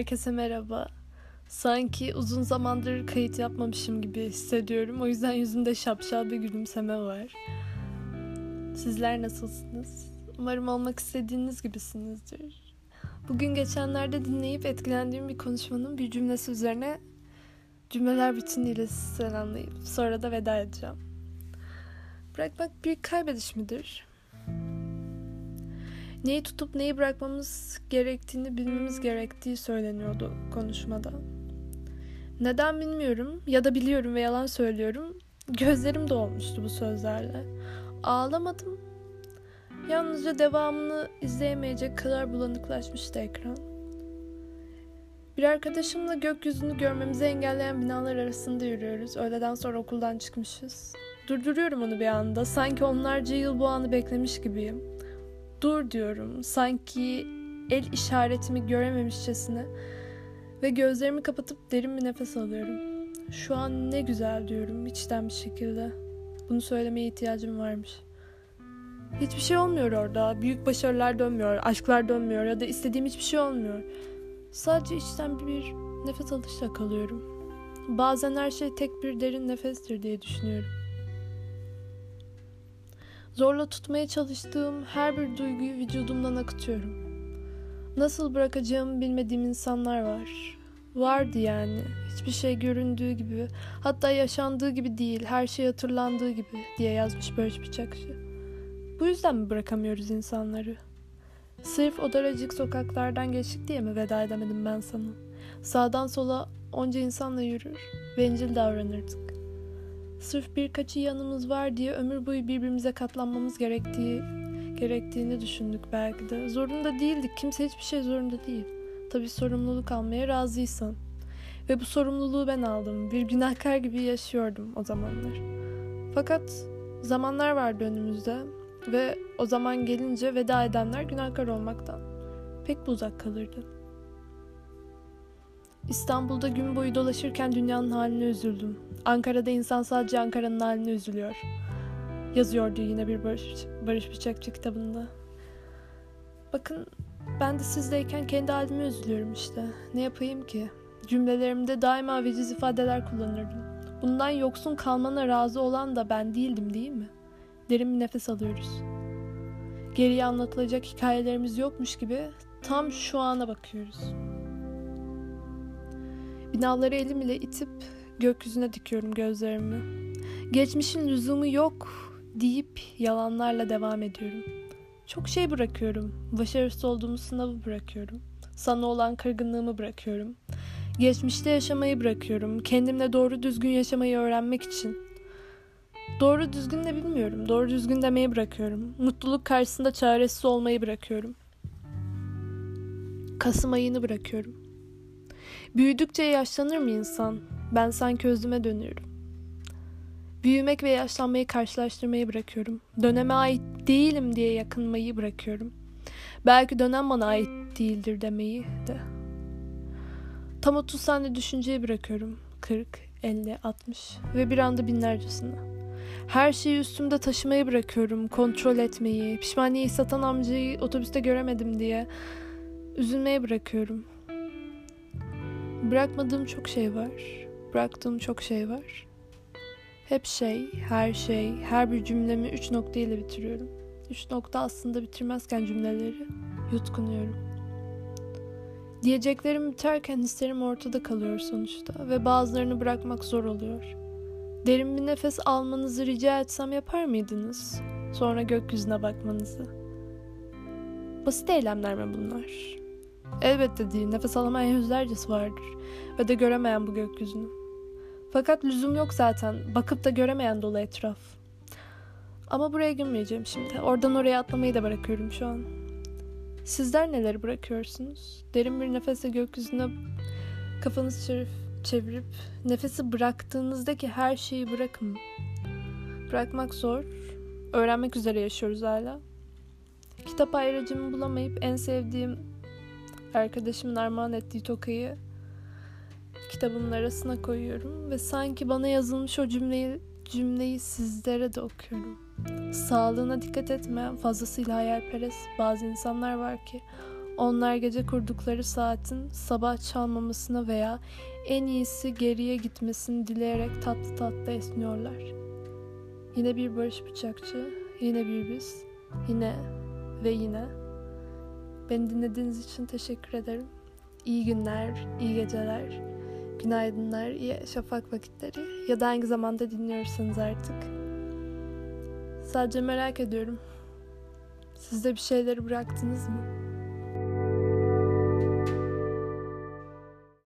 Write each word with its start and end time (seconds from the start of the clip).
Herkese 0.00 0.30
merhaba. 0.30 0.86
Sanki 1.48 2.14
uzun 2.14 2.42
zamandır 2.42 3.06
kayıt 3.06 3.38
yapmamışım 3.38 4.02
gibi 4.02 4.24
hissediyorum. 4.24 5.02
O 5.02 5.06
yüzden 5.06 5.32
yüzümde 5.32 5.74
şapşal 5.74 6.30
bir 6.30 6.36
gülümseme 6.36 6.96
var. 6.96 7.32
Sizler 8.76 9.22
nasılsınız? 9.22 10.12
Umarım 10.38 10.68
olmak 10.68 10.98
istediğiniz 10.98 11.62
gibisinizdir. 11.62 12.74
Bugün 13.28 13.54
geçenlerde 13.54 14.24
dinleyip 14.24 14.66
etkilendiğim 14.66 15.28
bir 15.28 15.38
konuşmanın 15.38 15.98
bir 15.98 16.10
cümlesi 16.10 16.50
üzerine 16.50 17.00
cümleler 17.90 18.36
bütünüyle 18.36 18.86
selamlayıp 18.86 19.72
sonra 19.84 20.22
da 20.22 20.30
veda 20.30 20.58
edeceğim. 20.58 20.96
Bırakmak 22.38 22.84
bir 22.84 23.02
kaybediş 23.02 23.56
midir? 23.56 24.09
Neyi 26.24 26.42
tutup 26.42 26.74
neyi 26.74 26.96
bırakmamız 26.96 27.80
gerektiğini 27.90 28.56
bilmemiz 28.56 29.00
gerektiği 29.00 29.56
söyleniyordu 29.56 30.34
konuşmada. 30.54 31.12
Neden 32.40 32.80
bilmiyorum 32.80 33.42
ya 33.46 33.64
da 33.64 33.74
biliyorum 33.74 34.14
ve 34.14 34.20
yalan 34.20 34.46
söylüyorum. 34.46 35.18
Gözlerim 35.48 36.08
dolmuştu 36.08 36.64
bu 36.64 36.68
sözlerle. 36.68 37.44
Ağlamadım. 38.02 38.80
Yalnızca 39.90 40.38
devamını 40.38 41.08
izleyemeyecek 41.20 41.98
kadar 41.98 42.32
bulanıklaşmıştı 42.32 43.18
ekran. 43.18 43.56
Bir 45.36 45.44
arkadaşımla 45.44 46.14
gökyüzünü 46.14 46.78
görmemizi 46.78 47.24
engelleyen 47.24 47.82
binalar 47.82 48.16
arasında 48.16 48.64
yürüyoruz. 48.64 49.16
Öğleden 49.16 49.54
sonra 49.54 49.78
okuldan 49.78 50.18
çıkmışız. 50.18 50.94
Durduruyorum 51.28 51.82
onu 51.82 52.00
bir 52.00 52.06
anda. 52.06 52.44
Sanki 52.44 52.84
onlarca 52.84 53.36
yıl 53.36 53.58
bu 53.58 53.66
anı 53.66 53.92
beklemiş 53.92 54.40
gibiyim. 54.40 54.99
Dur 55.60 55.90
diyorum. 55.90 56.44
Sanki 56.44 57.26
el 57.70 57.92
işaretimi 57.92 58.66
görememişçesine 58.66 59.66
ve 60.62 60.70
gözlerimi 60.70 61.22
kapatıp 61.22 61.72
derin 61.72 61.96
bir 61.96 62.04
nefes 62.04 62.36
alıyorum. 62.36 62.80
Şu 63.30 63.56
an 63.56 63.90
ne 63.90 64.00
güzel 64.00 64.48
diyorum 64.48 64.86
içten 64.86 65.28
bir 65.28 65.32
şekilde. 65.32 65.92
Bunu 66.48 66.60
söylemeye 66.60 67.06
ihtiyacım 67.06 67.58
varmış. 67.58 68.00
Hiçbir 69.20 69.40
şey 69.40 69.56
olmuyor 69.56 69.92
orada. 69.92 70.42
Büyük 70.42 70.66
başarılar 70.66 71.18
dönmüyor, 71.18 71.58
aşklar 71.62 72.08
dönmüyor 72.08 72.44
ya 72.44 72.60
da 72.60 72.64
istediğim 72.64 73.06
hiçbir 73.06 73.22
şey 73.22 73.40
olmuyor. 73.40 73.82
Sadece 74.50 74.96
içten 74.96 75.38
bir 75.38 75.74
nefes 76.06 76.32
alışla 76.32 76.72
kalıyorum. 76.72 77.22
Bazen 77.88 78.36
her 78.36 78.50
şey 78.50 78.74
tek 78.74 78.90
bir 79.02 79.20
derin 79.20 79.48
nefestir 79.48 80.02
diye 80.02 80.22
düşünüyorum. 80.22 80.79
Zorla 83.40 83.66
tutmaya 83.66 84.08
çalıştığım 84.08 84.84
her 84.84 85.16
bir 85.16 85.36
duyguyu 85.36 85.72
vücudumdan 85.72 86.36
akıtıyorum. 86.36 86.92
Nasıl 87.96 88.34
bırakacağımı 88.34 89.00
bilmediğim 89.00 89.44
insanlar 89.44 90.02
var. 90.02 90.58
Vardı 90.94 91.38
yani. 91.38 91.82
Hiçbir 92.14 92.30
şey 92.30 92.58
göründüğü 92.58 93.12
gibi, 93.12 93.48
hatta 93.82 94.10
yaşandığı 94.10 94.70
gibi 94.70 94.98
değil, 94.98 95.24
her 95.24 95.46
şey 95.46 95.66
hatırlandığı 95.66 96.30
gibi 96.30 96.64
diye 96.78 96.92
yazmış 96.92 97.38
Barış 97.38 97.60
Bıçakçı. 97.60 98.16
Bu 99.00 99.06
yüzden 99.06 99.36
mi 99.36 99.50
bırakamıyoruz 99.50 100.10
insanları? 100.10 100.76
Sırf 101.62 102.00
o 102.00 102.12
daracık 102.12 102.54
sokaklardan 102.54 103.32
geçtik 103.32 103.68
diye 103.68 103.80
mi 103.80 103.96
veda 103.96 104.22
edemedim 104.22 104.64
ben 104.64 104.80
sana? 104.80 105.10
Sağdan 105.62 106.06
sola 106.06 106.48
onca 106.72 107.00
insanla 107.00 107.42
yürür, 107.42 107.78
bencil 108.16 108.54
davranırdık. 108.54 109.29
Sırf 110.20 110.56
birkaçı 110.56 111.00
yanımız 111.00 111.50
var 111.50 111.76
diye 111.76 111.92
ömür 111.92 112.26
boyu 112.26 112.48
birbirimize 112.48 112.92
katlanmamız 112.92 113.58
gerektiği 113.58 114.22
gerektiğini 114.80 115.40
düşündük 115.40 115.80
belki 115.92 116.28
de. 116.28 116.48
Zorunda 116.48 116.98
değildik. 116.98 117.30
Kimse 117.36 117.66
hiçbir 117.66 117.82
şey 117.82 118.02
zorunda 118.02 118.46
değil. 118.46 118.64
Tabii 119.10 119.28
sorumluluk 119.28 119.92
almaya 119.92 120.28
razıysan. 120.28 120.94
Ve 121.68 121.80
bu 121.80 121.84
sorumluluğu 121.84 122.46
ben 122.46 122.62
aldım. 122.62 123.10
Bir 123.10 123.22
günahkar 123.22 123.76
gibi 123.76 124.02
yaşıyordum 124.02 124.72
o 124.76 124.84
zamanlar. 124.84 125.40
Fakat 126.14 126.64
zamanlar 127.02 127.50
vardı 127.50 127.84
önümüzde 127.84 128.36
ve 128.92 129.18
o 129.38 129.46
zaman 129.46 129.86
gelince 129.86 130.34
veda 130.34 130.64
edenler 130.64 131.02
günahkar 131.02 131.46
olmaktan 131.46 132.00
pek 132.66 132.88
uzak 132.88 133.20
kalırdı. 133.20 133.79
İstanbul'da 135.88 136.48
gün 136.48 136.76
boyu 136.76 136.94
dolaşırken 136.94 137.52
dünyanın 137.52 137.90
haline 137.90 138.24
üzüldüm. 138.24 138.78
Ankara'da 139.04 139.50
insan 139.50 139.82
sadece 139.82 140.20
Ankara'nın 140.20 140.60
haline 140.60 140.90
üzülüyor. 140.90 141.36
Yazıyordu 142.34 142.80
yine 142.80 143.08
bir 143.08 143.24
Barış, 143.24 143.66
Barış 143.86 144.10
Bıçakçı 144.10 144.52
kitabında. 144.52 145.06
Bakın 146.52 146.86
ben 147.40 147.58
de 147.58 147.62
sizdeyken 147.62 148.26
kendi 148.26 148.52
halime 148.52 148.84
üzülüyorum 148.84 149.32
işte. 149.32 149.66
Ne 149.94 150.00
yapayım 150.00 150.46
ki? 150.46 150.70
Cümlelerimde 151.06 151.82
daima 151.82 152.24
veciz 152.24 152.50
ifadeler 152.50 153.10
kullanırdım. 153.10 153.62
Bundan 154.02 154.30
yoksun 154.30 154.76
kalmana 154.76 155.28
razı 155.28 155.60
olan 155.60 155.96
da 155.96 156.08
ben 156.08 156.34
değildim 156.34 156.74
değil 156.74 156.90
mi? 156.90 157.08
Derin 157.70 157.94
bir 157.94 158.00
nefes 158.00 158.28
alıyoruz. 158.28 158.82
Geriye 159.94 160.24
anlatılacak 160.24 160.84
hikayelerimiz 160.84 161.58
yokmuş 161.58 161.96
gibi 161.96 162.30
tam 162.62 162.92
şu 162.92 163.18
ana 163.18 163.48
bakıyoruz. 163.48 164.00
Binaları 166.52 166.94
elim 166.94 167.20
ile 167.20 167.36
itip 167.36 167.68
gökyüzüne 168.18 168.72
dikiyorum 168.72 169.14
gözlerimi. 169.14 169.82
Geçmişin 170.50 171.08
lüzumu 171.08 171.46
yok 171.46 171.88
deyip 172.34 172.80
yalanlarla 172.98 173.68
devam 173.68 174.02
ediyorum. 174.02 174.42
Çok 175.06 175.28
şey 175.28 175.50
bırakıyorum. 175.50 176.30
Başarısız 176.32 176.84
olduğumu 176.84 177.18
sınavı 177.18 177.64
bırakıyorum. 177.64 178.20
Sana 178.56 178.86
olan 178.86 179.16
kırgınlığımı 179.16 179.78
bırakıyorum. 179.78 180.36
Geçmişte 180.98 181.50
yaşamayı 181.50 182.00
bırakıyorum. 182.00 182.62
Kendimle 182.62 183.12
doğru 183.12 183.42
düzgün 183.42 183.68
yaşamayı 183.68 184.18
öğrenmek 184.18 184.62
için. 184.62 184.98
Doğru 186.20 186.52
düzgün 186.52 186.84
de 186.84 186.96
bilmiyorum. 186.96 187.48
Doğru 187.48 187.70
düzgün 187.70 188.02
demeyi 188.02 188.32
bırakıyorum. 188.32 188.94
Mutluluk 188.98 189.44
karşısında 189.44 189.92
çaresiz 189.92 190.44
olmayı 190.44 190.82
bırakıyorum. 190.82 191.34
Kasım 193.38 193.72
ayını 193.72 194.02
bırakıyorum. 194.02 194.69
Büyüdükçe 195.76 196.22
yaşlanır 196.22 196.78
mı 196.78 196.90
insan? 196.90 197.40
Ben 197.72 197.90
sanki 197.90 198.28
özüme 198.28 198.64
dönüyorum. 198.64 199.04
Büyümek 200.44 200.82
ve 200.82 200.90
yaşlanmayı 200.90 201.46
karşılaştırmayı 201.46 202.28
bırakıyorum. 202.28 202.80
Döneme 203.02 203.34
ait 203.34 203.62
değilim 203.86 204.36
diye 204.36 204.52
yakınmayı 204.52 205.16
bırakıyorum. 205.16 205.72
Belki 206.46 206.78
dönem 206.78 207.10
bana 207.10 207.26
ait 207.26 207.78
değildir 207.78 208.20
demeyi 208.20 208.62
de. 208.86 208.96
Tam 210.62 210.76
30 210.76 211.00
saniye 211.00 211.34
düşünceyi 211.34 211.82
bırakıyorum. 211.82 212.38
40, 212.60 212.88
50, 213.22 213.58
60 213.62 214.18
ve 214.34 214.50
bir 214.50 214.58
anda 214.58 214.86
binlercesine. 214.86 215.54
Her 216.28 216.52
şeyi 216.52 216.78
üstümde 216.78 217.18
taşımayı 217.18 217.66
bırakıyorum. 217.66 218.28
Kontrol 218.28 218.78
etmeyi, 218.78 219.36
pişmaniyeyi 219.40 219.88
satan 219.88 220.22
amcayı 220.22 220.80
otobüste 220.80 221.20
göremedim 221.20 221.78
diye 221.78 222.06
üzülmeye 222.96 223.42
bırakıyorum. 223.42 224.04
Bırakmadığım 225.90 226.46
çok 226.46 226.68
şey 226.68 226.94
var. 226.94 227.10
Bıraktığım 227.74 228.18
çok 228.18 228.42
şey 228.42 228.68
var. 228.68 229.06
Hep 230.08 230.24
şey, 230.24 230.72
her 230.72 231.12
şey, 231.12 231.56
her 231.56 231.92
bir 231.92 232.04
cümlemi 232.04 232.48
üç 232.48 232.70
nokta 232.70 233.00
ile 233.00 233.18
bitiriyorum. 233.18 233.68
Üç 234.10 234.30
nokta 234.30 234.60
aslında 234.60 235.02
bitirmezken 235.02 235.64
cümleleri 235.66 236.26
yutkunuyorum. 236.72 237.36
Diyeceklerim 239.02 239.72
biterken 239.72 240.18
hislerim 240.18 240.62
ortada 240.62 241.02
kalıyor 241.02 241.38
sonuçta 241.38 242.08
ve 242.08 242.24
bazılarını 242.24 242.80
bırakmak 242.80 243.24
zor 243.24 243.44
oluyor. 243.44 243.84
Derin 244.66 244.96
bir 244.96 245.06
nefes 245.06 245.38
almanızı 245.46 246.06
rica 246.06 246.40
etsem 246.40 246.72
yapar 246.72 247.04
mıydınız? 247.04 247.80
Sonra 248.12 248.42
gökyüzüne 248.42 249.02
bakmanızı. 249.02 249.64
Basit 251.26 251.50
eylemler 251.50 251.94
mi 251.94 252.14
bunlar? 252.14 252.79
Elbette 253.42 253.90
değil. 253.90 254.06
Nefes 254.06 254.36
alamayan 254.36 254.70
yüzlercesi 254.70 255.28
vardır. 255.28 255.64
Ve 256.18 256.28
de 256.28 256.34
göremeyen 256.34 256.86
bu 256.86 256.94
gökyüzünü. 256.94 257.48
Fakat 258.32 258.64
lüzum 258.64 258.96
yok 258.96 259.14
zaten. 259.14 259.74
Bakıp 259.74 260.04
da 260.04 260.10
göremeyen 260.10 260.62
dolu 260.62 260.78
etraf. 260.78 261.18
Ama 262.50 262.72
buraya 262.72 262.92
girmeyeceğim 262.92 263.46
şimdi. 263.46 263.80
Oradan 263.80 264.14
oraya 264.14 264.40
atlamayı 264.40 264.74
da 264.74 264.82
bırakıyorum 264.82 265.32
şu 265.32 265.46
an. 265.46 265.64
Sizler 266.64 267.12
neleri 267.12 267.42
bırakıyorsunuz? 267.42 268.44
Derin 268.54 268.80
bir 268.80 268.92
nefesle 268.92 269.28
gökyüzüne 269.28 269.88
kafanızı 270.84 271.26
çevirip, 271.26 271.48
çevirip 271.84 272.24
nefesi 272.64 273.12
bıraktığınızdaki 273.12 274.08
her 274.08 274.36
şeyi 274.36 274.70
bırakın. 274.70 275.16
Bırakmak 276.30 276.74
zor. 276.74 277.04
Öğrenmek 277.72 278.16
üzere 278.16 278.40
yaşıyoruz 278.40 278.82
hala. 278.82 279.20
Kitap 280.26 280.54
ayrıcımı 280.54 281.12
bulamayıp 281.12 281.58
en 281.64 281.76
sevdiğim 281.76 282.38
arkadaşımın 283.34 283.96
armağan 283.96 284.32
ettiği 284.32 284.62
tokayı 284.62 285.16
kitabımın 286.52 286.92
arasına 286.92 287.42
koyuyorum 287.42 288.10
ve 288.10 288.18
sanki 288.18 288.68
bana 288.68 288.88
yazılmış 288.88 289.38
o 289.38 289.48
cümleyi 289.48 290.00
cümleyi 290.24 290.78
sizlere 290.80 291.54
de 291.54 291.60
okuyorum. 291.60 292.18
Sağlığına 292.72 293.42
dikkat 293.42 293.70
etmeyen 293.70 294.16
fazlasıyla 294.16 294.74
hayalperest 294.74 295.38
bazı 295.58 295.86
insanlar 295.86 296.34
var 296.34 296.66
ki 296.66 296.80
Onlar 297.40 297.76
gece 297.76 298.06
kurdukları 298.06 298.64
saatin 298.64 299.28
sabah 299.28 299.92
çalmamasına 299.92 300.66
veya 300.66 300.98
en 301.46 301.66
iyisi 301.66 302.14
geriye 302.14 302.56
gitmesini 302.56 303.26
dileyerek 303.26 303.82
tatlı 303.82 304.16
tatlı 304.16 304.52
esniyorlar. 304.52 305.22
Yine 306.36 306.56
bir 306.56 306.76
Barış 306.76 307.02
Bıçakçı, 307.04 307.70
yine 308.00 308.26
bir 308.26 308.48
biz, 308.48 308.84
yine 309.28 309.54
ve 310.24 310.30
yine. 310.30 310.79
Beni 311.90 312.10
dinlediğiniz 312.10 312.64
için 312.64 312.86
teşekkür 312.86 313.38
ederim. 313.38 313.66
İyi 314.24 314.44
günler, 314.44 315.06
iyi 315.20 315.34
geceler, 315.34 316.00
günaydınlar, 316.62 317.30
iyi 317.30 317.56
şafak 317.66 318.12
vakitleri 318.12 318.90
ya 318.90 319.00
da 319.00 319.06
hangi 319.06 319.26
zamanda 319.26 319.70
dinliyorsanız 319.70 320.38
artık. 320.38 320.76
Sadece 322.52 322.80
merak 322.80 323.20
ediyorum. 323.20 323.58
Siz 324.74 325.04
de 325.04 325.12
bir 325.12 325.20
şeyleri 325.20 325.64
bıraktınız 325.64 326.28
mı? 326.28 326.59